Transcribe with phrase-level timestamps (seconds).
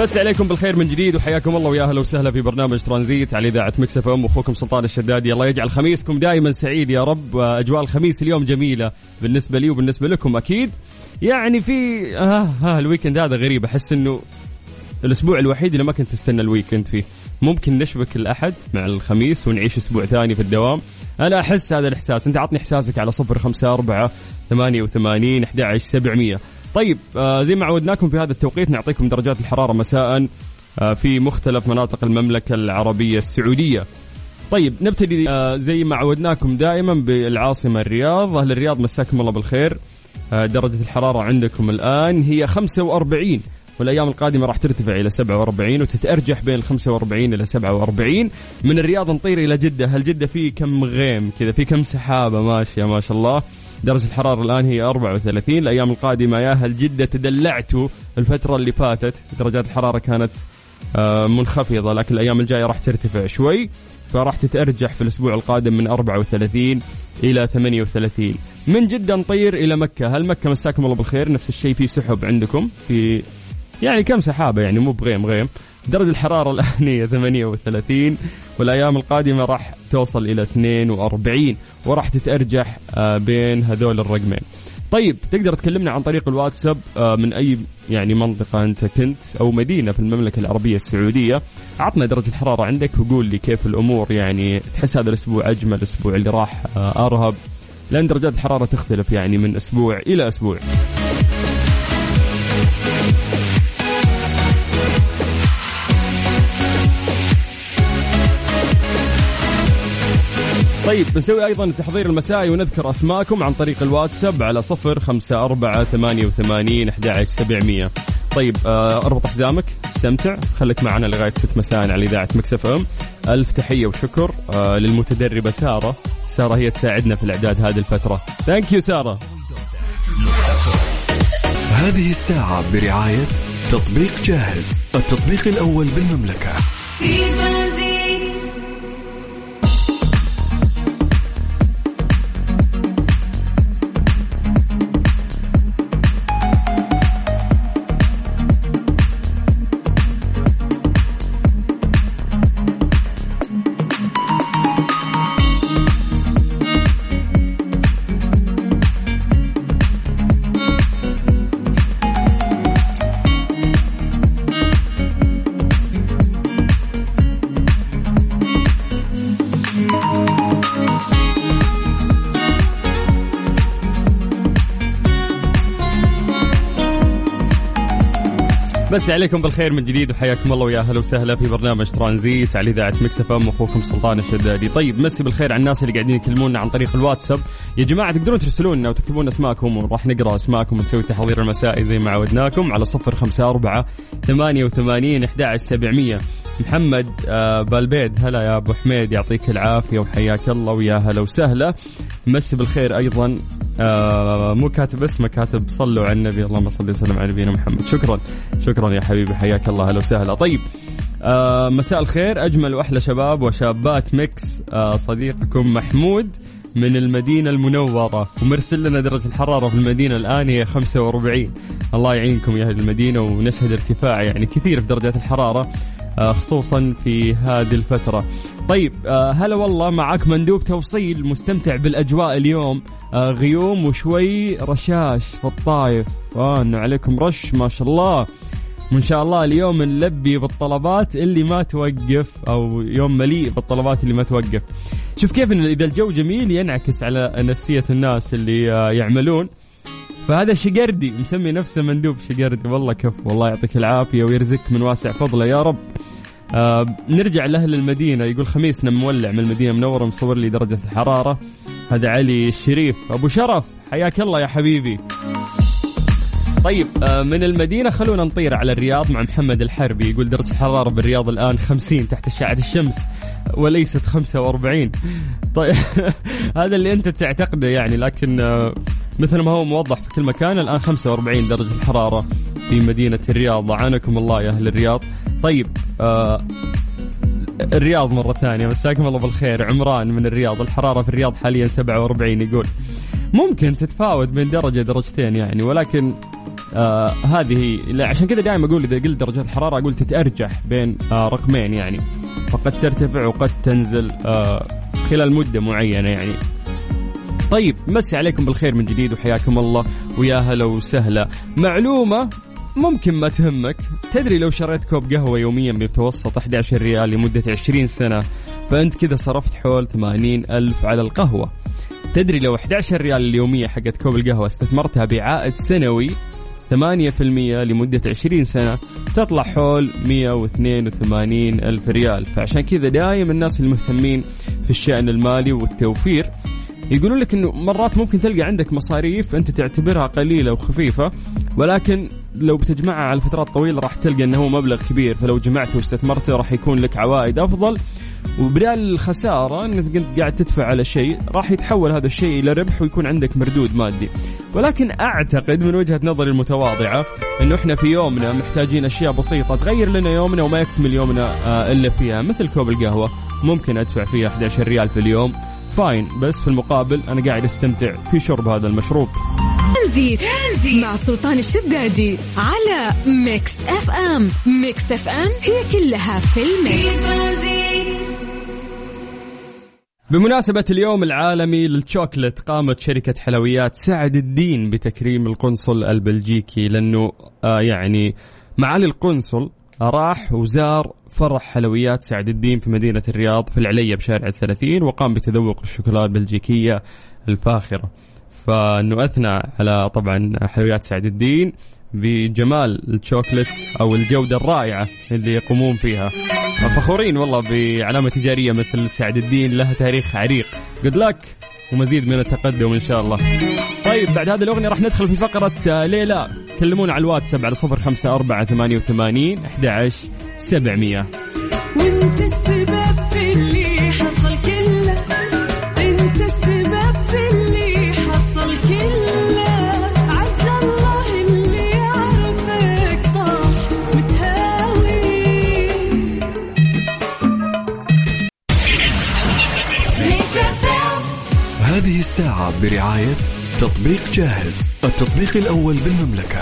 [0.00, 3.98] مسيكم بالخير من جديد وحياكم الله ويا أهلا وسهلا في برنامج ترانزيت على إذاعة Mix
[3.98, 4.24] FM.
[4.24, 7.36] أخوكم سلطان الشدادي الله يجعل خميسكم دائما سعيد يا رب.
[7.36, 8.92] أجواء الخميس اليوم جميلة
[9.22, 10.70] بالنسبة لي وبالنسبة لكم أكيد.
[11.22, 13.64] يعني في آه, آه ال weekend هذا غريب.
[13.64, 14.20] أحس إنه
[15.04, 17.04] الأسبوع الوحيد اللي ما كنت استنى ال weekend فيه.
[17.42, 20.80] ممكن نشبك الأحد مع الخميس ونعيش أسبوع ثاني في الدوام.
[21.20, 22.26] أنا أحس هذا الإحساس.
[22.26, 24.10] أنت عطني إحساسك على صفر خمسة أربعة
[24.50, 26.40] ثمانية وثمانين أحد عشر سبعمية.
[26.74, 30.26] طيب آه زي ما عودناكم في هذا التوقيت نعطيكم درجات الحرارة مساء
[30.78, 33.84] آه في مختلف مناطق المملكة العربية السعودية.
[34.50, 38.36] طيب نبتدي آه زي ما عودناكم دائما بالعاصمة الرياض.
[38.36, 39.76] أهل الرياض مساكم الله بالخير.
[40.32, 43.40] درجة الحرارة عندكم الآن هي 45
[43.78, 48.30] والأيام القادمة راح ترتفع إلى 47 وتتأرجح بين 45 إلى 47
[48.64, 49.86] من الرياض نطير إلى جدة.
[49.86, 53.42] هل جدة في كم غيم كذا في كم سحابة؟ ماشيه ما شاء الله.
[53.84, 59.66] درجة الحرارة الآن هي 34 الأيام القادمة يا أهل جدة تدلعتوا الفترة اللي فاتت؟ درجات
[59.66, 60.30] الحرارة كانت
[60.96, 63.70] آه، منخفضة لكن الأيام الجاية راح ترتفع شوي
[64.12, 66.80] فراح تتأرجح في الأسبوع القادم من 34
[67.24, 68.34] إلى 38
[68.66, 70.16] من جدة نطير إلى مكة.
[70.16, 73.22] هل مكة مساكم الله بالخير؟ نفس الشيء في سحب عندكم؟ في
[73.82, 75.48] يعني كم سحابة يعني مو بغيم غيم.
[75.88, 78.16] درجة الحرارة الآن هي 38
[78.58, 81.56] والأيام القادمة راح توصل إلى 42
[81.86, 84.40] وراح تتأرجح آه، بين هذول الرقمين.
[84.90, 87.58] طيب تقدر تكلمنا عن طريق الواتساب آه، من أي
[87.90, 91.42] يعني منطقة أنت كنت أو مدينة في المملكة العربية السعودية.
[91.80, 96.30] عطنا درجة الحرارة عندك وقول لي كيف الأمور يعني تحس هذا الأسبوع أجمل الأسبوع اللي
[96.30, 97.34] راح آه، أرهب.
[97.90, 100.58] لأن درجات الحرارة تختلف يعني من أسبوع إلى أسبوع.
[110.90, 116.26] طيب بنسوي أيضا التحضير المسائي ونذكر أسماءكم عن طريق الواتساب على صفر خمسة أربعة ثمانية
[116.26, 117.90] وثمانين أحد سبعمية.
[118.36, 122.86] طيب آه أربط حزامك استمتع خليك معنا لغاية ست مساء على إذاعة Mix FM.
[123.28, 125.94] ألف تحية وشكر آه للمتدربة سارة.
[126.26, 128.20] سارة هي تساعدنا في الإعداد هذه الفترة.
[128.46, 129.18] thank you سارة.
[131.72, 133.24] هذه الساعة برعاية
[133.70, 136.52] تطبيق جاهز التطبيق الأول بالمملكة.
[136.98, 137.24] في
[178.90, 182.94] مسي عليكم بالخير من جديد وحياكم الله ويا أهلا وسهلا في برنامج ترانزيت على إذاعة
[183.00, 186.96] Mix FM اخوكم سلطان الشدادي، طيب مسي بالخير على الناس اللي قاعدين يكلمونا عن طريق
[186.96, 187.38] الواتساب،
[187.78, 192.10] يا جماعة تقدرون ترسلون لنا وتكتبون أسماءكم وراح نقرأ أسماءكم ونسوي التحضير المسائي زي ما
[192.10, 193.84] عودناكم على 054
[194.26, 196.18] 88 11700
[196.60, 201.74] محمد آه بالبيد هلا يا أبو حميد يعطيك العافية وحياك الله ويا هلا وسهلا.
[202.26, 203.38] مسي بالخير أيضا.
[203.80, 207.86] آه مو كاتب اسمه كاتب صلوا على النبي اللهم صل وسلم على نبينا محمد.
[207.86, 208.20] شكرا
[208.60, 210.34] شكرا يا حبيبي حياك الله هلا وسهلا.
[210.34, 210.60] طيب
[211.22, 214.62] آه مساء الخير أجمل وأحلى شباب وشابات ميكس.
[214.72, 216.28] آه صديقكم محمود
[216.76, 221.54] من المدينة المنورة ومرسل لنا درجة الحرارة في المدينة الآن هي 45
[221.94, 225.68] الله يعينكم يا أهل المدينة ونشهد ارتفاع يعني كثير في درجات الحرارة.
[226.18, 228.24] خصوصا في هذه الفترة.
[228.68, 232.82] طيب آه، هلا والله معك مندوب توصيل مستمتع بالأجواء اليوم.
[233.14, 236.06] آه، غيوم وشوي رشاش في الطايف.
[236.36, 238.26] آه انه عليكم رش ما شاء الله.
[238.92, 244.22] وان شاء الله اليوم نلبي بالطلبات اللي ما توقف أو يوم مليء بالطلبات اللي ما
[244.22, 244.62] توقف.
[245.16, 248.64] شوف كيف إن إذا الجو جميل ينعكس على نفسية الناس اللي
[248.96, 249.48] يعملون.
[250.28, 252.68] فهذا شقردي مسمي نفسه مندوب شقردي.
[252.68, 255.46] والله كف والله يعطيك العافية ويرزقك من واسع فضله.
[255.46, 255.76] يا رب.
[256.54, 258.24] آه نرجع لأهل المدينة.
[258.24, 261.38] يقول خميسنا مولع من المدينة منوره مصور لي درجة الحرارة.
[261.90, 262.96] هذا علي الشريف.
[263.10, 264.96] أبو شرف حياك الله يا حبيبي.
[266.64, 270.10] طيب آه من المدينة خلونا نطير على الرياض مع محمد الحربي.
[270.10, 272.98] يقول درجة الحرارة بالرياض الآن 50 تحت أشعة الشمس
[273.56, 274.90] وليست 45
[275.54, 275.74] طيب
[276.60, 278.74] هذا اللي أنت تعتقده يعني لكن آه،
[279.20, 282.24] مثل ما هو موضح في كل مكان الآن 45 درجة الحراره
[282.68, 283.70] في مدينة الرياض.
[283.70, 285.04] اعانكم الله يا أهل الرياض.
[285.42, 285.66] طيب
[286.00, 286.44] آه
[287.60, 288.66] الرياض مرة ثانية.
[288.66, 289.68] مساكم الله بالخير.
[289.70, 290.60] عمران من الرياض.
[290.60, 292.66] الحرارة في الرياض حاليا 47 يقول.
[293.32, 296.12] ممكن تتفاوت بين درجة درجتين يعني ولكن
[296.74, 301.28] آه هذه لا عشان كذا دائما أقول إذا قلت درجات الحراره أقول تتأرجح بين آه
[301.28, 302.00] رقمين يعني.
[302.48, 304.66] فقد ترتفع وقد تنزل آه
[305.10, 306.34] خلال مدة معينة يعني.
[307.50, 309.84] طيب مسي عليكم بالخير من جديد وحياكم الله
[310.18, 311.28] ويا هلا وسهلا.
[311.56, 312.30] معلومة
[312.76, 313.76] ممكن ما تهمك.
[314.12, 318.20] تدري لو شريت كوب قهوة يوميا بمتوسط 11 ريال لمدة 20 سنة
[318.70, 321.52] فأنت كذا صرفت حول 80 ألف على القهوة.
[322.14, 326.10] تدري لو 11 ريال اليومية حقت كوب القهوة استثمرتها بعائد سنوي
[326.70, 328.78] 8% لمدة 20 سنة
[329.14, 332.24] تطلع حول 182 ألف ريال.
[332.24, 334.22] فعشان كذا دايم الناس المهتمين
[334.64, 336.30] في الشأن المالي والتوفير
[336.90, 341.10] يقولون لك إنه مرات ممكن تلقى عندك مصاريف أنت تعتبرها قليلة وخفيفة
[341.56, 346.36] ولكن لو بتجمعها على فترات طويلة راح تلقى إنه هو مبلغ كبير فلو جمعته واستثمرته
[346.36, 347.76] راح يكون لك عوائد أفضل.
[348.38, 353.06] وبدال الخسارة إنك كنت قاعد تدفع على شيء راح يتحول هذا الشيء إلى ربح ويكون
[353.06, 354.10] عندك مردود مادي.
[354.54, 357.06] ولكن أعتقد من وجهة نظري المتواضعة
[357.40, 361.90] إنه إحنا في يومنا محتاجين أشياء بسيطة تغير لنا يومنا وما يكتمل يومنا آه، إلا
[361.90, 363.10] فيها مثل كوب القهوة.
[363.44, 365.32] ممكن أدفع فيها 11 ريال في اليوم.
[365.70, 369.08] فاين بس في المقابل أنا قاعد أستمتع في شرب هذا المشروب.
[369.84, 370.20] ترانزيت
[370.82, 374.28] مع سلطان الشدادي على Mix FM.
[374.62, 377.08] Mix FM هي كلها في ال mix.
[380.10, 387.12] بمناسبة اليوم العالمي للشوكلت قامت شركة حلويات سعد الدين بتكريم القنصل البلجيكي لأنه
[387.44, 388.14] آه يعني
[388.58, 389.50] معالي القنصل
[389.82, 395.60] راح وزار فرع حلويات سعد الدين في مدينة الرياض في العلية بشارع الثلاثين وقام بتذوق
[395.62, 396.82] الشوكولاتة البلجيكية
[397.28, 397.90] الفاخرة.
[398.46, 401.52] فانه اثنى على طبعا حلويات سعد الدين
[401.94, 403.48] بجمال الشوكلت
[403.80, 406.08] أو الجودة الرائعة اللي يقومون فيها.
[406.76, 410.46] فخورين والله بعلامة تجارية مثل سعد الدين لها تاريخ عريق.
[410.84, 411.36] جود لك
[411.72, 413.16] ومزيد من التقدم إن شاء الله.
[413.90, 416.28] طيب بعد هذه الأغنية راح ندخل في فقرة ليلى.
[416.60, 421.06] كلمونا على الواتساب على صفر خمسة أربعة ثمانية وثمانين أحد عشر سبعمية.
[421.76, 424.98] وانت السبب في اللي حصل كله.
[425.78, 429.90] انت السبب في اللي حصل كله.
[430.08, 433.50] عز الله اللي يعرفك طاح
[433.94, 435.10] وتهاوي.
[441.60, 443.14] هذه الساعة برعاية
[443.60, 446.40] تطبيق جاهز التطبيق الأول بالمملكة.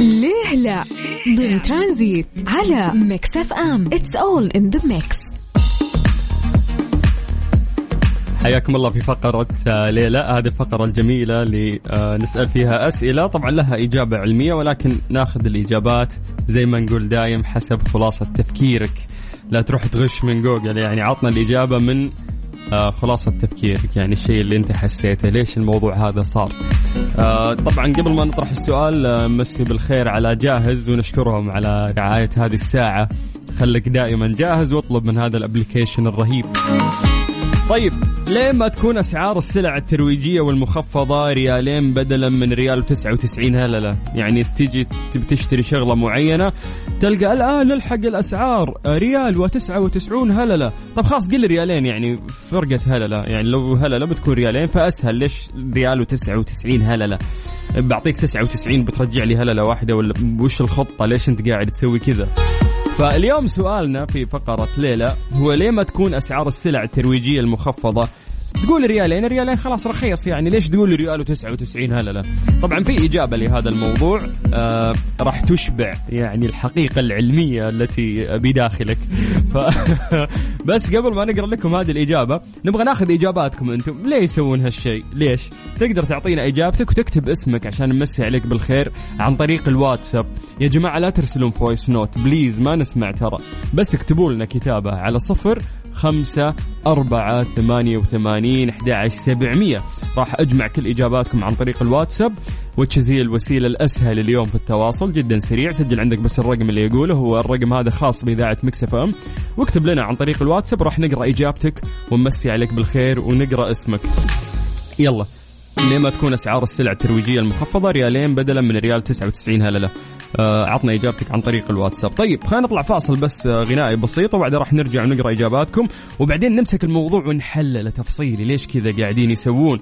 [0.00, 0.84] ليه لا؟
[1.36, 3.86] ضمن ترانزيت على Mix FM.
[3.86, 5.16] It's all in the mix
[8.42, 13.26] حياكم الله في فقرة آه، ليلى هذه الفقرة الجميلة اللي آه، نسأل فيها أسئلة.
[13.26, 16.12] طبعا لها إجابة علمية ولكن ناخذ الإجابات
[16.48, 19.06] زي ما نقول دايم حسب خلاصة تفكيرك.
[19.50, 22.10] لا تروح تغش من جوجل يعني عطنا الإجابة من
[22.72, 26.52] آه، خلاصة تفكيرك يعني الشيء اللي انت حسيته ليش الموضوع هذا صار؟
[27.18, 32.54] آه، طبعا قبل ما نطرح السؤال آه، مسي بالخير على جاهز ونشكرهم على رعاية هذه
[32.54, 33.08] الساعة.
[33.58, 36.46] خليك دائما جاهز واطلب من هذا ال application الرهيب.
[37.72, 37.92] طيب
[38.28, 44.86] ليه ما تكون أسعار السلع الترويجية والمخفضة ريالين بدلا من ريال و99 هلله يعني تيجي
[45.10, 46.52] تبي تشتري شغلة معينة
[47.00, 52.16] تلقى الآن الحق الأسعار ريال و99 هلله طب خلاص قل ريالين يعني
[52.50, 57.18] فرقة هلله يعني لو هلله بتكون ريالين فأسهل ليش ريال و99 هلله
[57.76, 62.28] بعطيك 99 بترجع لي هلله واحدة ولا وش الخطة؟ ليش أنت قاعد تسوي كذا؟
[62.98, 68.08] فاليوم سؤالنا في فقرة ليلى هو ليه ما تكون أسعار السلع الترويجية المخفضة
[68.62, 70.50] تقول ريالين ريالين خلاص رخيص يعني.
[70.50, 72.22] ليش تقول ريال و99 هللة
[72.62, 74.20] طبعا في إجابة لهذا الموضوع
[74.54, 78.98] آه راح تشبع يعني الحقيقة العلمية التي بداخلك
[79.52, 79.58] ف
[80.64, 84.02] بس قبل ما نقرأ لكم هذه الإجابة نبغى ناخذ إجاباتكم أنتم.
[84.04, 85.50] ليه يسوون هالشيء؟ ليش؟
[85.80, 90.26] تقدر تعطينا إجابتك وتكتب اسمك عشان نمسي عليك بالخير عن طريق الواتساب.
[90.60, 93.38] يا جماعة لا ترسلون voice note please ما نسمع ترى.
[93.74, 95.62] بس اكتبوا لنا كتابة على صفر
[95.92, 96.54] خمسة
[96.86, 99.80] أربعة ثمانية وثمانين أحد سبعمية.
[100.18, 102.32] راح أجمع كل إجاباتكم عن طريق الواتساب
[102.76, 106.80] which is هي الوسيلة الأسهل اليوم في التواصل؟ جدا سريع سجل عندك بس الرقم اللي
[106.80, 109.14] يقوله هو الرقم هذا خاص بإذاعة Mix FM.
[109.56, 111.80] واكتب لنا عن طريق الواتساب راح نقرأ إجابتك
[112.10, 114.00] ونمسي عليك بالخير ونقرأ اسمك.
[114.98, 115.24] يلا
[115.78, 119.90] ليه ما تكون أسعار السلع الترويجية المخفضة؟ ريالين بدلا من ريال 99 هللة.
[120.40, 122.10] عطنا إجابتك عن طريق الواتساب.
[122.10, 125.88] طيب خلينا نطلع فاصل بس آه، غنائي بسيط وبعدين راح نرجع ونقرأ إجاباتكم
[126.20, 129.80] وبعدين نمسك الموضوع ونحلله تفصيلي ليش كذا قاعدين يسوون.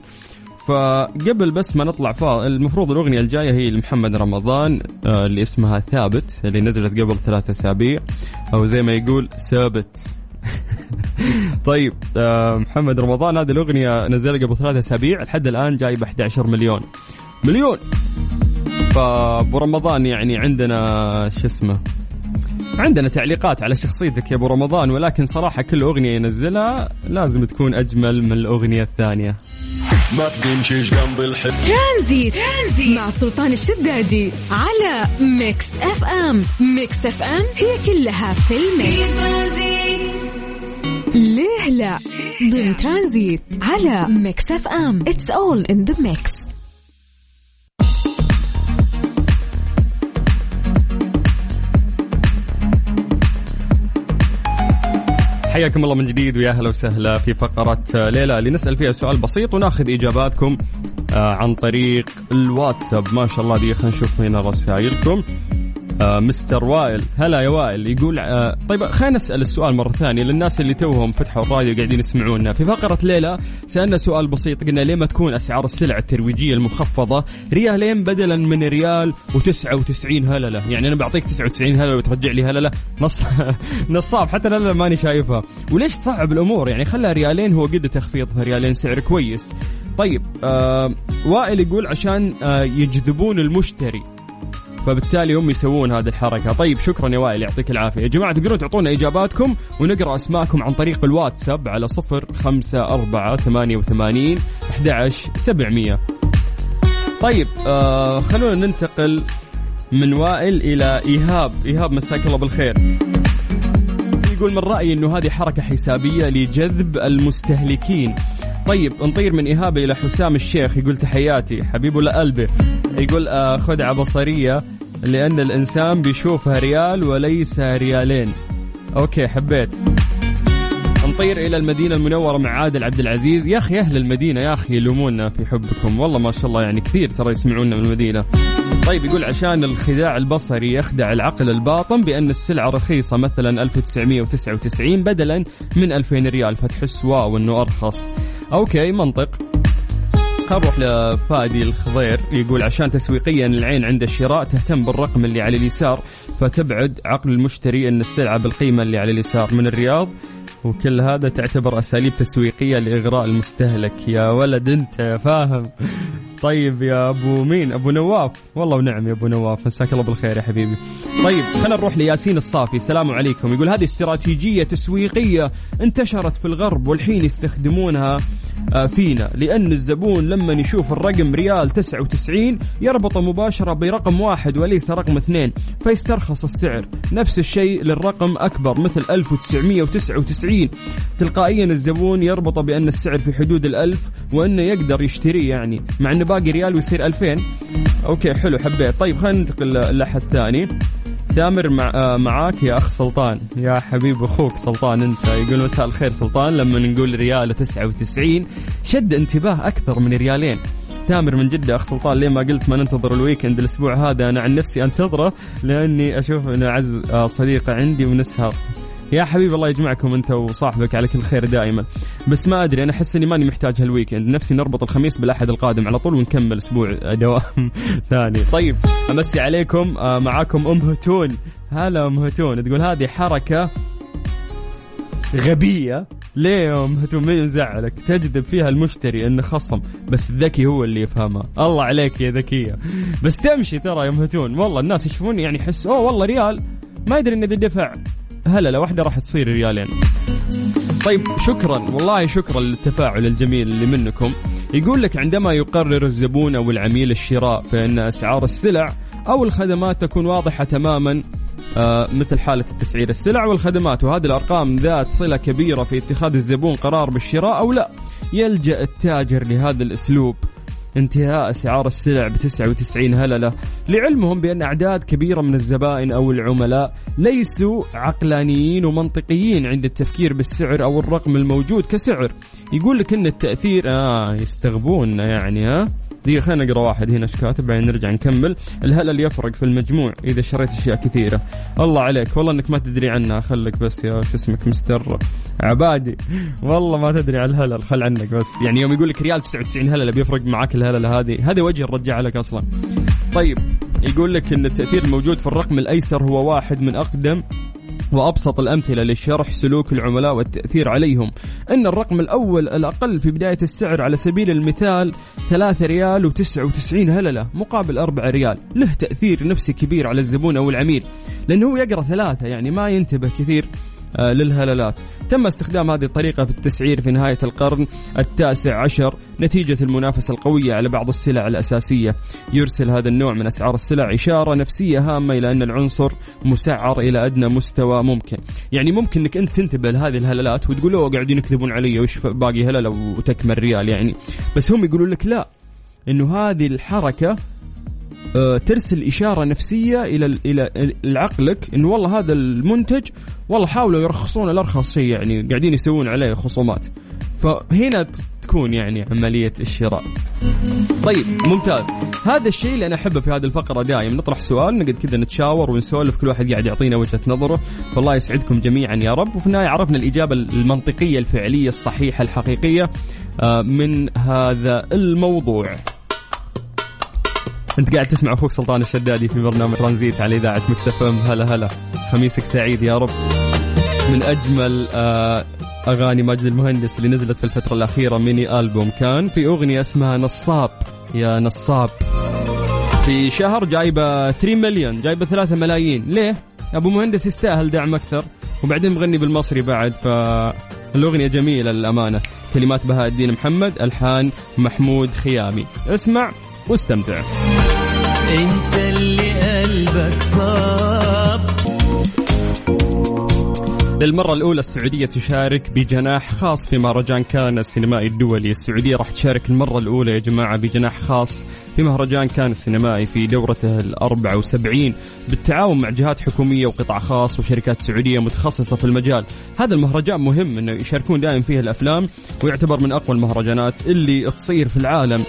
[0.67, 6.41] فقبل بس ما نطلع فا المفروض الأغنية الجاية هي لمحمد رمضان آه، اللي اسمها ثابت
[6.45, 7.99] اللي نزلت قبل ثلاثة أسابيع
[8.55, 9.99] أو زي ما يقول ثابت.
[11.65, 16.81] طيب آه، محمد رمضان هذه الأغنية نزلها قبل ثلاثة أسابيع لحد الآن جايبه 11 مليون.
[17.45, 17.79] مليون!
[18.95, 21.81] فابو رمضان يعني عندنا شو اسمه
[22.79, 28.23] عندنا تعليقات على شخصيتك يا ابو رمضان ولكن صراحة كل أغنية ينزلها لازم تكون أجمل
[28.23, 29.37] من الأغنية الثانية.
[30.19, 31.51] ما بتمشيش جنب الحب.
[31.51, 32.35] ترانزيت.
[32.35, 32.99] ترانزيت.
[32.99, 36.43] مع سلطان الشدادي على Mix FM.
[36.77, 39.21] Mix FM هي كلها في ال mix.
[41.15, 41.99] ليه لا؟
[42.51, 44.99] ضمن ترانزيت على Mix FM.
[45.09, 46.60] It's all in the mix
[55.51, 59.17] حياكم الله من جديد ويا أهلا وسهلا في فقرة ليه لا اللي نسأل فيها سؤال
[59.17, 60.59] بسيط ونأخذ إجاباتكم
[61.13, 63.15] آه، عن طريق الواتساب.
[63.15, 65.23] ما شاء الله دي خلينا نشوف هنا رسائلكم.
[66.01, 67.03] آه، مستر وائل.
[67.19, 67.87] هلا يا وائل.
[67.87, 72.53] يقول آه، طيب خلينا نسأل السؤال مرة ثانية للناس اللي توهم فتحوا الراديو قاعدين يسمعونا.
[72.53, 78.05] في فقرة ليله سألنا سؤال بسيط قلنا ليه ما تكون أسعار السلع الترويجية المخفضة؟ ريالين
[78.05, 80.69] بدلا من ريال و99 هللة.
[80.69, 83.23] يعني أنا بعطيك 99 هللة وترجع لي هللة؟ نص
[83.91, 84.29] نصاب.
[84.29, 85.43] حتى أنا ماني شايفها.
[85.73, 89.53] وليش تصعب الأمور؟ يعني خلها ريالين هو قد تخفيض ريالين سعر كويس.
[89.99, 90.91] طيب آه
[91.27, 94.03] وائل يقول عشان آه يجذبون المشتري.
[94.87, 96.53] فبالتالي هم يسوون هذه الحركة.
[96.53, 98.03] طيب شكرا يا وائل يعطيك العافية.
[98.03, 103.77] يا جماعة تقدرون تعطونا إجاباتكم ونقرأ أسماءكم عن طريق الواتساب على صفر خمسة أربعة ثمانية
[103.77, 104.39] وثمانين
[104.71, 105.99] أحد سبعمية.
[107.21, 109.23] طيب آه خلونا ننتقل
[109.93, 111.53] من وائل إلى إيهاب.
[111.67, 112.75] إيهاب مساك الله بالخير.
[114.41, 118.15] يقول من رأيي أنه هذه حركة حسابية لجذب المستهلكين.
[118.67, 122.49] طيب نطير من إيهاب إلى حسام الشيخ يقول تحياتي حبيبه لقلبه
[122.99, 124.63] يقول آه خدعة بصرية
[125.03, 128.33] لأن الإنسان بيشوفها ريال وليس ريالين.
[128.97, 129.75] أوكي حبيت.
[131.09, 133.47] نطير إلى المدينة المنورة مع عادل عبد العزيز.
[133.47, 136.01] يا أخي أهل المدينة يا أخي يلومونا في حبكم.
[136.01, 138.25] والله ما شاء الله يعني كثير ترى يسمعونا من المدينة.
[138.87, 145.45] طيب يقول عشان الخداع البصري يخدع العقل الباطن بأن السلعة رخيصة مثلا 1999 بدلا
[145.77, 146.57] من 2000 ريال.
[146.57, 148.11] فتحس wow إنه أرخص.
[148.53, 149.29] okay منطق.
[150.49, 152.21] خلينا نروح لفادي الخضير.
[152.33, 156.03] يقول عشان تسويقيا العين عند الشراء تهتم بالرقم اللي على اليسار
[156.39, 160.09] فتبعد عقل المشتري إن السلعة بالقيمة اللي على اليسار من الريال.
[160.65, 164.09] وكل هذا تعتبر أساليب تسويقية لإغراء المستهلك.
[164.09, 165.71] يا ولد أنت فاهم.
[166.43, 168.31] طيب يا أبو مين؟ أبو نواف.
[168.55, 169.67] والله ونعم يا أبو نواف.
[169.67, 170.77] مساك الله بالخير يا حبيبي.
[171.25, 172.77] طيب خلينا نروح لياسين الصافي.
[172.77, 173.53] السلام عليكم.
[173.53, 178.17] يقول هذه استراتيجية تسويقية انتشرت في الغرب والحين يستخدمونها
[178.75, 179.31] آه، فينا.
[179.35, 186.45] لأن الزبون لما يشوف الرقم ريال 99 يربطه مباشرة برقم واحد وليس رقم اثنين فيسترخص
[186.45, 186.87] السعر.
[187.13, 190.69] نفس الشيء للرقم أكبر مثل 1999
[191.19, 196.51] تلقائيا الزبون يربطه بأن السعر في حدود الألف وأنه يقدر يشتريه يعني مع أنه باقي
[196.51, 197.37] ريال ويصير 2000
[198.07, 199.01] okay حلو حبيت.
[199.01, 200.69] طيب خلينا ننتقل لأحد ثاني
[201.37, 203.41] تامر مع آه معاك يا أخ سلطان.
[203.57, 205.25] يا حبيب أخوك سلطان أنت.
[205.25, 206.57] يقول مساء الخير سلطان.
[206.57, 208.47] لما نقول ريال 99
[208.83, 210.59] شد انتباه أكثر من ريالين.
[211.09, 214.41] تامر من جدة أخ سلطان ليه ما قلت ما ننتظر ال weekend الأسبوع هذا؟ أنا
[214.41, 215.33] عن نفسي أنتظره
[215.63, 218.55] لأني أشوف أنه أعز آه، صديقة عندي ونسهر.
[219.13, 221.85] يا حبيبي الله يجمعكم انت وصاحبك على كل خير دائما.
[222.29, 225.87] بس ما أدري أنا أحس إني ماني محتاج هال weekend نفسي نربط الخميس بالأحد القادم
[225.89, 227.71] على طول ونكمل أسبوع دوام
[228.11, 228.39] ثاني.
[228.53, 228.77] طيب
[229.11, 231.29] أمسي عليكم آه، معاكم أم هتون.
[231.71, 233.71] هلا أم هتون تقول هذه حركة
[235.37, 236.07] غبية.
[236.37, 239.81] ليه يا أم هتون؟ مين مزعلك تجذب فيها المشتري انه خصم.
[240.09, 241.47] بس الذكي هو اللي يفهمها.
[241.59, 242.79] الله عليك يا ذكية.
[243.25, 244.59] بس تمشي ترى يا أم هتون.
[244.59, 246.63] والله الناس يشوفون يعني يحس أوه والله ريال.
[247.07, 247.93] ما يدري انه إذا دفع.
[248.47, 249.89] هلله واحدة راح تصير ريالين.
[251.05, 254.33] طيب شكرا والله شكرا للتفاعل الجميل اللي منكم.
[254.75, 258.95] يقول لك عندما يقرر الزبون أو العميل الشراء فان أسعار السلع
[259.29, 261.23] أو الخدمات تكون واضحة تماما
[261.77, 267.11] آه مثل حالة التسعير السلع والخدمات وهذه الأرقام ذات صلة كبيرة في اتخاذ الزبون قرار
[267.11, 267.91] بالشراء أو لا
[268.33, 270.37] يلجأ التاجر لهذا الأسلوب؟
[270.97, 273.53] انتهاء اسعار السلع ب 99 هللة.
[273.89, 281.01] لعلمهم بأن أعداد كبيرة من الزبائن أو العملاء ليسوا عقلانيين ومنطقيين عند التفكير بالسعر أو
[281.01, 282.33] الرقم الموجود كسعر.
[282.73, 285.89] يقول لك إن التاثير آه يستغبون يعني ها؟
[286.25, 288.57] دقيقة خلينا نقرأ واحد هنا إيش كاتب بعدين نرجع نكمل.
[288.85, 291.41] الهلل يفرق في المجموع إذا شريت أشياء كثيرة.
[291.81, 292.37] الله عليك.
[292.37, 293.41] والله إنك ما تدري عنها.
[293.41, 295.19] خلك بس يا شو اسمك مستر
[295.61, 296.17] عبادي.
[296.63, 298.55] والله ما تدري عن الهلل خل عنك بس.
[298.65, 301.51] يعني يوم يقول لك ريال 99 هللة بيفرق معاك الهللة هذه.
[301.51, 302.63] هذا وجه الرجع لك أصلا.
[303.35, 303.59] طيب
[304.03, 307.43] يقول لك إن التأثير الموجود في الرقم الأيسر هو واحد من أقدم
[308.13, 311.31] وأبسط الأمثلة لشرح سلوك العملاء والتأثير عليهم.
[311.71, 315.13] إن الرقم الأول الأقل في بداية السعر على سبيل المثال
[315.51, 318.59] 3 ريال و99 هللة مقابل 4 ريال.
[318.77, 321.05] له تأثير نفسي كبير على الزبون أو العميل
[321.49, 323.67] لأنه هو يقرأ ثلاثة يعني ما ينتبه كثير.
[324.19, 325.01] للهلالات.
[325.29, 327.87] تم استخدام هذه الطريقة في التسعير في نهاية القرن
[328.19, 332.15] التاسع عشر نتيجة المنافسة القوية على بعض السلع الأساسية.
[332.53, 336.13] يرسل هذا النوع من أسعار السلع إشارة نفسية هامة إلى أن العنصر
[336.45, 338.37] مسعر إلى أدنى مستوى ممكن.
[338.73, 342.91] يعني ممكن أنك أنت تنتبه لهذه الهلالات وتقول أوه قاعدين يكذبون علي وش باقي هللة
[342.91, 344.15] وتكمل ريال يعني.
[344.57, 345.49] بس هم يقولون لك لا
[346.09, 347.37] إنه هذه الحركة آه،
[348.67, 353.09] ترسل إشارة نفسية إلى إلى عقلك انه والله هذا المنتج
[353.49, 356.87] والله حاولوا يرخصون الارخص شيء يعني قاعدين يسوون عليه خصومات.
[357.35, 358.07] فهنا
[358.43, 360.05] تكون يعني عملية الشراء.
[361.05, 361.87] طيب ممتاز.
[362.25, 366.17] هذا الشيء اللي أنا أحبه في هذه الفقرة دائما نطرح سؤال نقعد كذا نتشاور ونسولف
[366.17, 367.61] كل واحد قاعد يعطينا وجهة نظره.
[367.95, 369.37] فالله يسعدكم جميعا يا رب.
[369.37, 372.91] وفي النهاية عرفنا الإجابة المنطقية الفعلية الصحيحة الحقيقية
[373.41, 375.77] آه، من هذا الموضوع.
[377.81, 381.19] انت قاعد تسمع أخوك سلطان الشدادي في برنامج ترانزيت على إذاعة Mix FM.
[381.19, 381.69] هلا هلا.
[382.13, 383.11] خميسك سعيد يا رب.
[384.13, 385.45] من أجمل آه
[385.89, 388.91] أغاني ماجد المهندس اللي نزلت في الفترة الأخيرة mini album.
[389.01, 390.71] كان في أغنية اسمها نصاب.
[391.15, 391.91] يا نصاب.
[393.07, 396.05] في شهر جايبة 3 مليون جايبة 3 ملايين.
[396.09, 396.37] ليه؟
[396.75, 398.25] أبو مهندس يستاهل دعم أكثر.
[398.65, 402.21] وبعدين مغني بالمصري بعد فالاغنيه جميلة للأمانة.
[402.55, 405.67] كلمات بهاء الدين محمد ألحان محمود خيامي.
[405.89, 406.31] اسمع
[406.69, 407.23] واستمتع.
[408.31, 411.41] انت اللي قلبك صاب.
[414.01, 419.79] للمرة الأولى السعودية تشارك بجناح خاص في مهرجان كان السينمائي الدولي السعودية راح تشارك المرة
[419.79, 421.47] الأولى يا جماعة بجناح خاص
[421.77, 424.95] في مهرجان كان السينمائي في دورته ال 74
[425.29, 429.25] بالتعاون مع جهات حكومية وقطاع خاص وشركات سعودية متخصصة في المجال.
[429.59, 432.03] هذا المهرجان مهم أنه يشاركون دائما فيه الأفلام
[432.45, 435.25] ويعتبر من أقوى المهرجانات اللي تصير في العالم.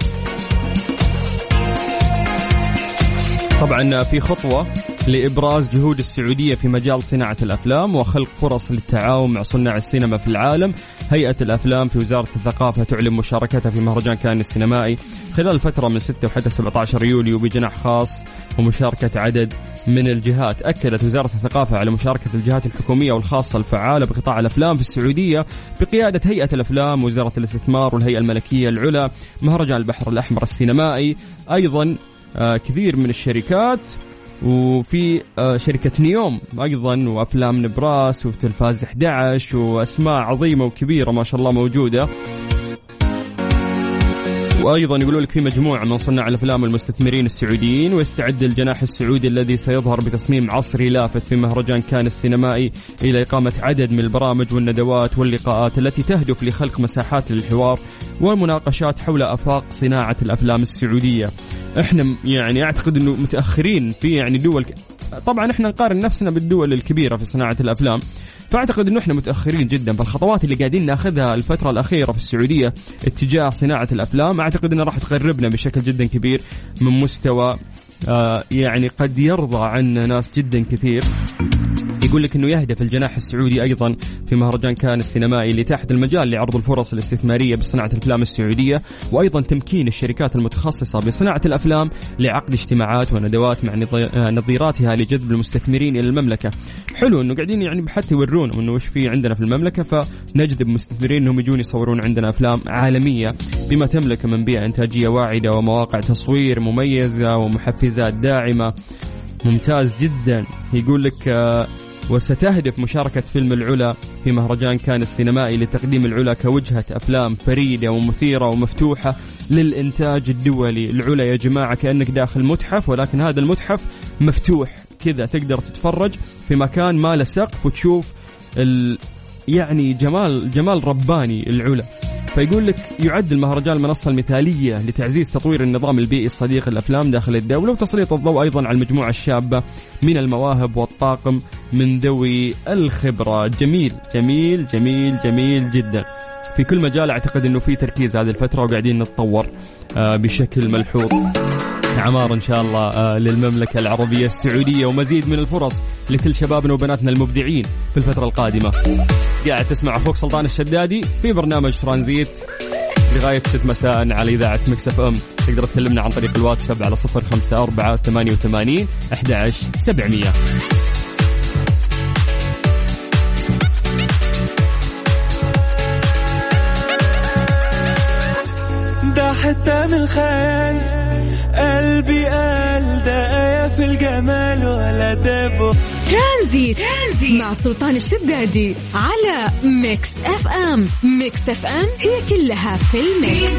[3.61, 4.67] طبعا في خطوة
[5.07, 10.73] لإبراز جهود السعودية في مجال صناعة الأفلام وخلق فرص للتعاون مع صناع السينما في العالم.
[11.11, 14.97] هيئة الأفلام في وزارة الثقافة تعلن مشاركتها في مهرجان كان السينمائي
[15.33, 18.23] خلال فترة من 6 وحتى 17 يوليو بجناح خاص
[18.59, 19.53] ومشاركة عدد
[19.87, 20.61] من الجهات.
[20.61, 25.45] أكدت وزارة الثقافة على مشاركة الجهات الحكومية والخاصة الفعالة بقطاع الأفلام في السعودية
[25.81, 29.09] بقيادة هيئة الأفلام وزارة الاستثمار والهيئة الملكية العلى
[29.41, 31.15] مهرجان البحر الأحمر السينمائي.
[31.51, 31.95] أيضا
[32.35, 33.79] كثير من الشركات
[34.45, 41.51] وفي آه، شركة نيوم أيضا وأفلام نبراس وتلفاز 11 وأسماء عظيمة وكبيرة ما شاء الله
[41.51, 42.07] موجودة
[44.63, 49.99] وأيضا يقولوا لك في مجموعة من صناع الأفلام والمستثمرين السعوديين ويستعد الجناح السعودي الذي سيظهر
[49.99, 52.71] بتصميم عصري لافت في مهرجان كان السينمائي
[53.03, 57.79] إلى إقامة عدد من البرامج والندوات واللقاءات التي تهدف لخلق مساحات للحوار
[58.21, 61.29] والمناقشات حول آفاق صناعة الأفلام السعودية.
[61.79, 64.65] إحنا يعني اعتقد انه متأخرين في يعني دول
[65.25, 67.99] طبعا إحنا نقارن نفسنا بالدول الكبيرة في صناعة الأفلام.
[68.49, 72.73] فأعتقد إنه إحنا متأخرين جدا فالخطوات اللي قاعدين نأخذها الفترة الأخيرة في السعودية
[73.07, 76.41] اتجاه صناعة الأفلام أعتقد إنها راح تقربنا بشكل جدا كبير
[76.81, 77.59] من مستوى
[78.07, 81.03] آه يعني قد يرضى عنا ناس جدا كثير.
[82.05, 83.95] يقول لك إنه يهدف الجناح السعودي أيضا
[84.27, 88.75] في مهرجان كان السينمائي لاتاحه المجال لعرض الفرص الاستثمارية بصناعة الأفلام السعودية
[89.11, 93.75] وأيضا تمكين الشركات المتخصصة بصناعة الأفلام لعقد اجتماعات وندوات مع
[94.29, 96.51] نظيراتها لجذب المستثمرين إلى المملكة.
[96.95, 101.39] حلو إنه قاعدين يعني حتى يورون إنه وش في عندنا في المملكة فنجذب مستثمرين إنهم
[101.39, 103.27] يجون يصورون عندنا أفلام عالمية
[103.69, 108.73] بما تملك من بيئة إنتاجية واعدة ومواقع تصوير مميزة ومحفزات داعمة
[109.45, 111.67] ممتاز جدا يقول لك آه،
[112.11, 119.15] وستهدف مشاركة فيلم العلا في مهرجان كان السينمائي لتقديم العلا كوجهة أفلام فريدة ومثيرة ومفتوحة
[119.51, 120.89] للإنتاج الدولي.
[120.89, 123.81] العلا يا جماعة كأنك داخل متحف ولكن هذا المتحف
[124.21, 126.11] مفتوح كذا تقدر تتفرج
[126.47, 128.13] في مكان ما له سقف وتشوف
[128.57, 128.97] ال...
[129.47, 131.83] يعني جمال جمال رباني العلا.
[132.27, 138.13] فيقول لك يعد المهرجان المنصة المثالية لتعزيز تطوير النظام البيئي الصديق للأفلام داخل الدولة وتسليط
[138.13, 139.63] الضوء أيضا على المجموعة الشابة
[140.03, 141.41] من المواهب والطاقم
[141.73, 143.47] من ذوي الخبرة.
[143.47, 146.05] جميل جميل جميل جميل جدا.
[146.55, 149.47] في كل مجال أعتقد إنه في تركيز هذه الفترة وقاعدين نتطور
[149.97, 151.11] آه، بشكل ملحوظ.
[151.97, 155.75] عمار إن شاء الله آه، للمملكة العربية السعودية ومزيد من الفرص
[156.09, 158.71] لكل شبابنا وبناتنا المبدعين في الفترة القادمة.
[159.47, 162.29] قاعد تسمع أخوك سلطان الشدادي في برنامج ترانزيت
[163.15, 165.13] لغاية 6 مساء على إذاعة Mix FM.
[165.47, 171.00] تقدر تكلمنا عن طريق الواتساب على 054 88 11
[179.51, 180.81] 700 ده حتة من الخيال
[181.55, 185.73] قلبي قال ده آية في الجمال ولا دابو
[186.11, 186.77] ترانزيت.
[186.77, 190.87] ترانزيت مع سلطان الشدادي على Mix FM.
[191.03, 193.51] Mix FM هي كلها في ال mix.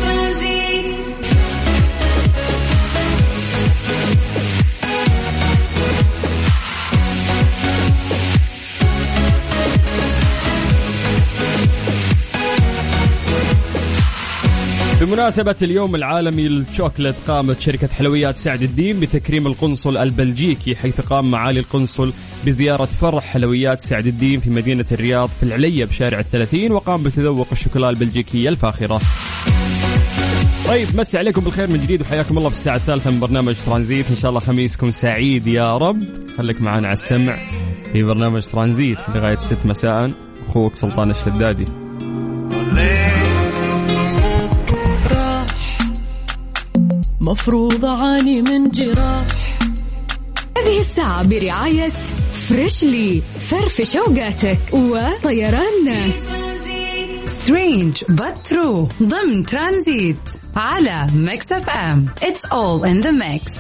[15.02, 21.60] بمناسبة اليوم العالمي للشوكلت قامت شركة حلويات سعد الدين بتكريم القنصل البلجيكي حيث قام معالي
[21.60, 22.12] القنصل
[22.46, 27.90] بزيارة فرع حلويات سعد الدين في مدينة الرياض في العلية بشارع الثلاثين وقام بتذوق الشوكولا
[27.90, 29.00] البلجيكية الفاخرة.
[30.68, 34.10] طيب مسي عليكم بالخير من جديد وحياكم الله في الساعة الثالثة من برنامج ترانزيت.
[34.10, 36.02] إن شاء الله خميسكم سعيد يا رب.
[36.38, 37.38] خليك معنا على السمع
[37.92, 40.12] في برنامج ترانزيت لغاية 6 مساء.
[40.48, 41.81] أخوك سلطان الشدادي.
[47.22, 49.26] مفروض أعاني من جراح.
[50.58, 51.88] هذه الساعة برعاية
[52.32, 56.20] Freshly فرفش اوقاتك وطيران ناس.
[57.26, 60.16] strange but true ضمن ترانزيت
[60.56, 63.52] على Mix FM it's all in the mix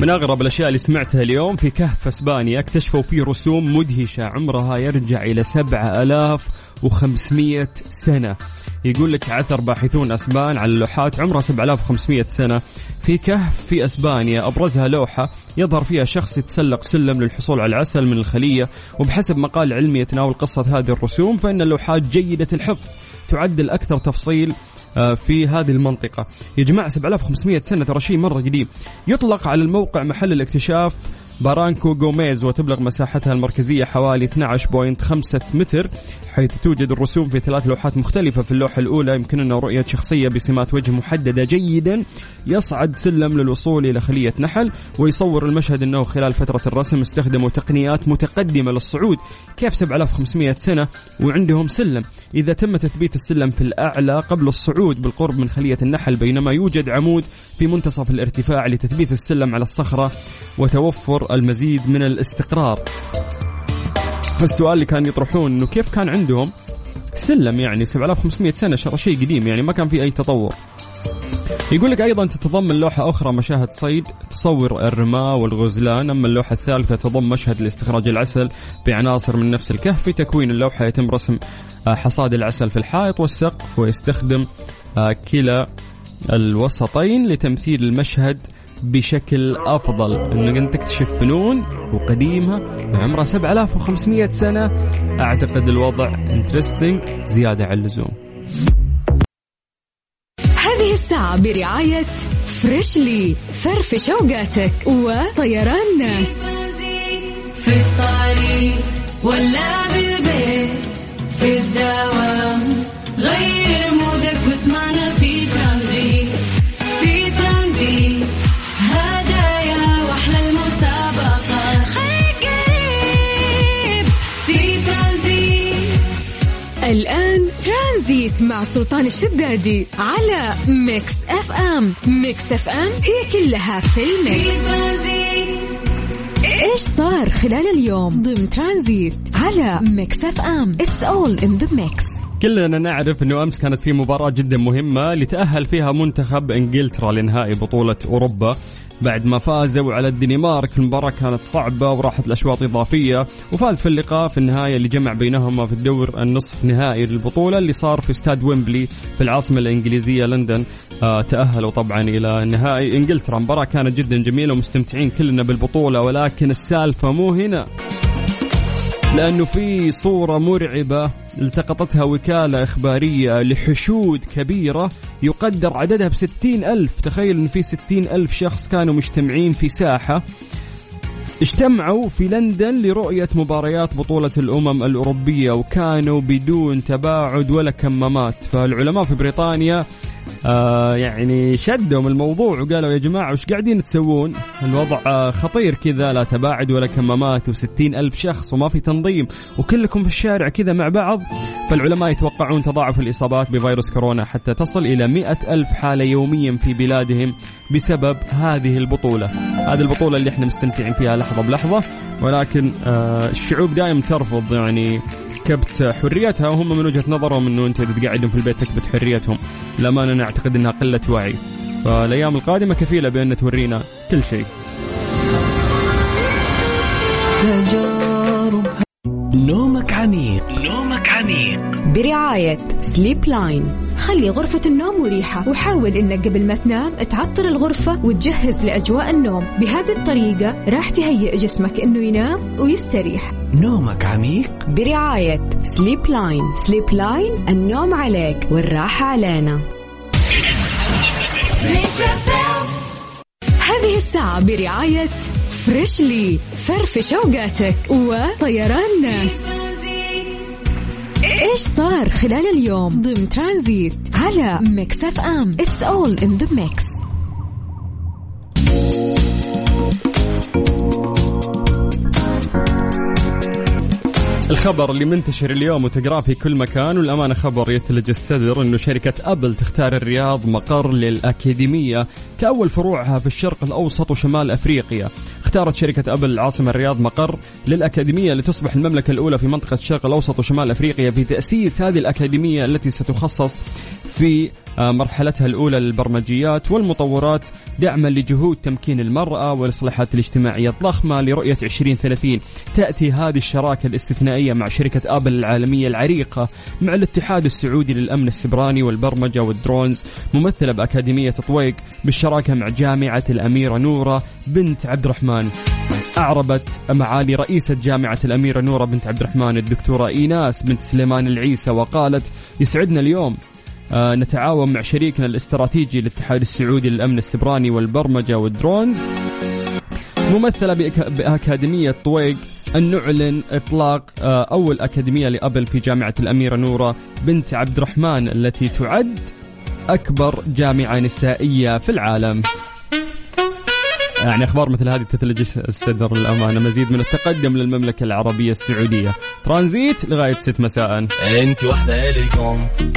[0.00, 5.22] من أغرب الأشياء اللي سمعتها اليوم في كهف أسبانيا اكتشفوا فيه رسوم مدهشة عمرها يرجع
[5.22, 6.48] إلى 7000
[6.84, 8.36] و500 سنة.
[8.84, 12.62] يقول لك عثر باحثون أسبان على لوحات عمرها 7500 سنة.
[13.02, 18.18] في كهف في أسبانيا أبرزها لوحة يظهر فيها شخص يتسلق سلم للحصول على العسل من
[18.18, 22.86] الخلية وبحسب مقال علمي يتناول قصة هذه الرسوم فإن اللوحات جيدة الحفظ.
[23.28, 24.52] تعد الاكثر تفصيل
[24.96, 26.26] آه، في هذه المنطقة.
[26.58, 28.68] يا جماعة 7500 سنة ترى شيء مرة قديم.
[29.08, 35.88] يطلق على الموقع محل الاكتشاف بارانكو جوميز وتبلغ مساحتها المركزية حوالي 12.5 متر
[36.32, 40.90] حيث توجد الرسوم في ثلاث لوحات مختلفة في اللوحة الأولى يمكننا رؤية شخصية بسمات وجه
[40.90, 42.04] محددة جيدا
[42.46, 48.72] يصعد سلم للوصول إلى خلية نحل ويصور المشهد أنه خلال فترة الرسم استخدموا تقنيات متقدمة
[48.72, 49.18] للصعود
[49.56, 50.88] كيف 7500 سنة
[51.24, 52.02] وعندهم سلم.
[52.34, 57.24] إذا تم تثبيت السلم في الأعلى قبل الصعود بالقرب من خلية النحل بينما يوجد عمود
[57.58, 60.10] في منتصف الارتفاع لتثبيت السلم على الصخرة
[60.58, 62.80] وتوفر المزيد من الاستقرار.
[64.42, 66.52] السؤال اللي كان يطرحون إنه كيف كان عندهم
[67.14, 70.54] سلم يعني 7500 سنة شيء قديم يعني ما كان في أي تطور.
[71.72, 76.10] يقول لك أيضا تتضمن لوحه أخرى مشاهد صيد تصور الرماء والغزلان.
[76.10, 78.48] أما اللوحة الثالثة تضم مشهد لاستخراج العسل
[78.86, 80.02] بعناصر من نفس الكهف.
[80.02, 81.38] في تكوين اللوحة يتم رسم
[81.88, 84.44] آه، حصاد العسل في الحائط والسقف ويستخدم
[84.98, 85.66] آه، كلا
[86.32, 88.38] الوسطين لتمثيل المشهد
[88.82, 90.16] بشكل أفضل.
[90.16, 91.64] إنك تكتشف فنون
[91.94, 92.54] وقديمة
[92.94, 94.70] عمرها 7500 سنة.
[95.20, 98.10] أعتقد الوضع interesting زيادة عن اللزوم.
[100.80, 102.04] هذه الساعة برعاية
[102.46, 106.34] Freshly فرفش اوقاتك وطيران ناس
[107.54, 108.80] في الطريق
[109.22, 110.84] ولا بالبيت
[111.30, 112.29] في الدوام
[126.90, 131.92] الآن ترانزيت مع سلطان الشدادي على Mix FM.
[132.06, 134.70] Mix FM هي كلها في ال mix.
[136.44, 142.04] إيش صار خلال اليوم ضمن ترانزيت على Mix FM؟ it's all in the mix
[142.42, 147.96] كلنا نعرف إنه أمس كانت في مباراة جدا مهمة لتأهل فيها منتخب إنجلترا لنهائي بطولة
[148.06, 148.56] أوروبا.
[149.02, 154.38] بعد ما فازوا على الدنمارك المباراة كانت صعبة وراحت الأشواط إضافية وفاز في اللقاء في
[154.38, 159.20] النهاية اللي جمع بينهما في الدور النصف نهائي للبطولة اللي صار في استاد ويمبلي في
[159.20, 160.64] العاصمة الإنجليزية لندن.
[161.02, 163.38] آه تأهلوا طبعا إلى نهائي إنجلترا.
[163.38, 167.66] مباراة كانت جدا جميلة ومستمتعين كلنا بالبطولة ولكن السالفة مو هنا.
[169.16, 174.90] لأنه في صورة مرعبة التقطتها وكالة إخبارية لحشود كبيرة
[175.22, 177.00] يقدر عددها بستين ألف.
[177.00, 180.22] تخيل أن في ستين ألف شخص كانوا مجتمعين في ساحة
[181.42, 188.44] اجتمعوا في لندن لرؤية مباريات بطولة الأمم الأوروبية وكانوا بدون تباعد ولا كمامات.
[188.44, 189.84] فالعلماء في بريطانيا
[190.46, 196.12] آه يعني شدوا من الموضوع وقالوا يا جماعة وش قاعدين تسوون؟ الوضع آه خطير كذا
[196.12, 199.26] لا تباعد ولا كمامات وستين ألف شخص وما في تنظيم
[199.58, 201.22] وكلكم في الشارع كذا مع بعض.
[201.70, 207.34] فالعلماء يتوقعون تضاعف الإصابات بفيروس كورونا حتى تصل إلى مئة ألف حالة يوميا في بلادهم
[207.74, 209.26] بسبب هذه البطولة.
[209.66, 211.82] هذه البطولة اللي إحنا مستمتعين فيها لحظة بلحظة
[212.22, 215.00] ولكن آه الشعوب دائما ترفض يعني
[215.50, 219.38] كبت حريتها وهم من وجهة نظرهم إنه أنت إذا تقعدهم في البيت تكبت حريتهم.
[219.78, 221.34] للأمانة أنا أعتقد إنها قله وعي.
[221.84, 224.44] فالأيام القادمة كفيلة بأن تورينا كل شيء.
[229.34, 230.50] نومك عميق.
[230.50, 231.60] نومك عميق.
[231.94, 235.48] برعاية Sleep Line خلي غرفة النوم مريحة.
[235.48, 239.46] وحاول إنك قبل ما تنام تعطر الغرفة وتجهز لأجواء النوم.
[239.60, 243.32] بهذه الطريقة راح تهيئ جسمك إنه ينام ويستريح.
[243.54, 249.60] نومك عميق؟ برعاية Sleep Line Sleep Line النوم عليك والراحة علينا.
[253.60, 255.08] هذه الساعة برعاية
[255.66, 259.59] Freshly فرفش اوقاتك وطيران ناس
[261.42, 265.50] إيش صار خلال اليوم؟ ضمن ترانزيت على Mix FM.
[265.50, 266.84] it's all in the mix
[274.50, 279.54] الخبر اللي منتشر اليوم وتقرأه في كل مكان والأمانة خبر يثلج الصدر أنه شركة أبل
[279.54, 282.06] تختار الرياض مقر للأكاديمية
[282.40, 285.08] كأول فروعها في الشرق الأوسط وشمال أفريقيا.
[285.50, 290.70] اختارت شركة أبل العاصمة الرياض مقر للأكاديمية لتصبح المملكة الأولى في منطقة الشرق الأوسط وشمال
[290.70, 293.56] أفريقيا في تأسيس هذه الأكاديمية التي ستخصص
[294.04, 297.44] في مرحلتها الأولى للبرمجيات والمطورات
[297.78, 302.40] دعما لجهود تمكين المرأة والإصلاحات الاجتماعية الضخمة لرؤية 2030
[302.74, 306.48] تأتي هذه الشراكة الاستثنائية مع شركة آبل العالمية العريقة
[306.80, 313.78] مع الاتحاد السعودي للأمن السيبراني والبرمجة وال drones ممثلة بأكاديمية طويق بالشراكة مع جامعة الأميرة
[313.78, 315.48] نورة بنت عبد الرحمن
[316.18, 322.22] أعربت معالي رئيسة جامعة الأميرة نورة بنت عبد الرحمن الدكتورة إيناس بنت سليمان العيسى وقالت
[322.60, 323.59] يسعدنا اليوم آه،
[323.94, 329.06] نتعاون مع شريكنا الاستراتيجي الاتحاد السعودي للأمن السبراني والبرمجة والدرونز.
[330.32, 332.36] ممثلة بأك- بأكاديمية طويق
[332.76, 338.68] أن نعلن إطلاق آه، أول أكاديمية لأبل في جامعة الأميرة نورة بنت عبد الرحمن التي
[338.68, 339.20] تعد
[339.88, 342.42] أكبر جامعة نسائية في العالم.
[344.24, 349.12] يعني أخبار مثل هذه تثلج الصدر الأمانة مزيد من التقدم للمملكة العربية السعودية.
[349.44, 350.98] ترانزيت لغاية 6 مساء.
[351.42, 352.96] أنت واحدة اليجونت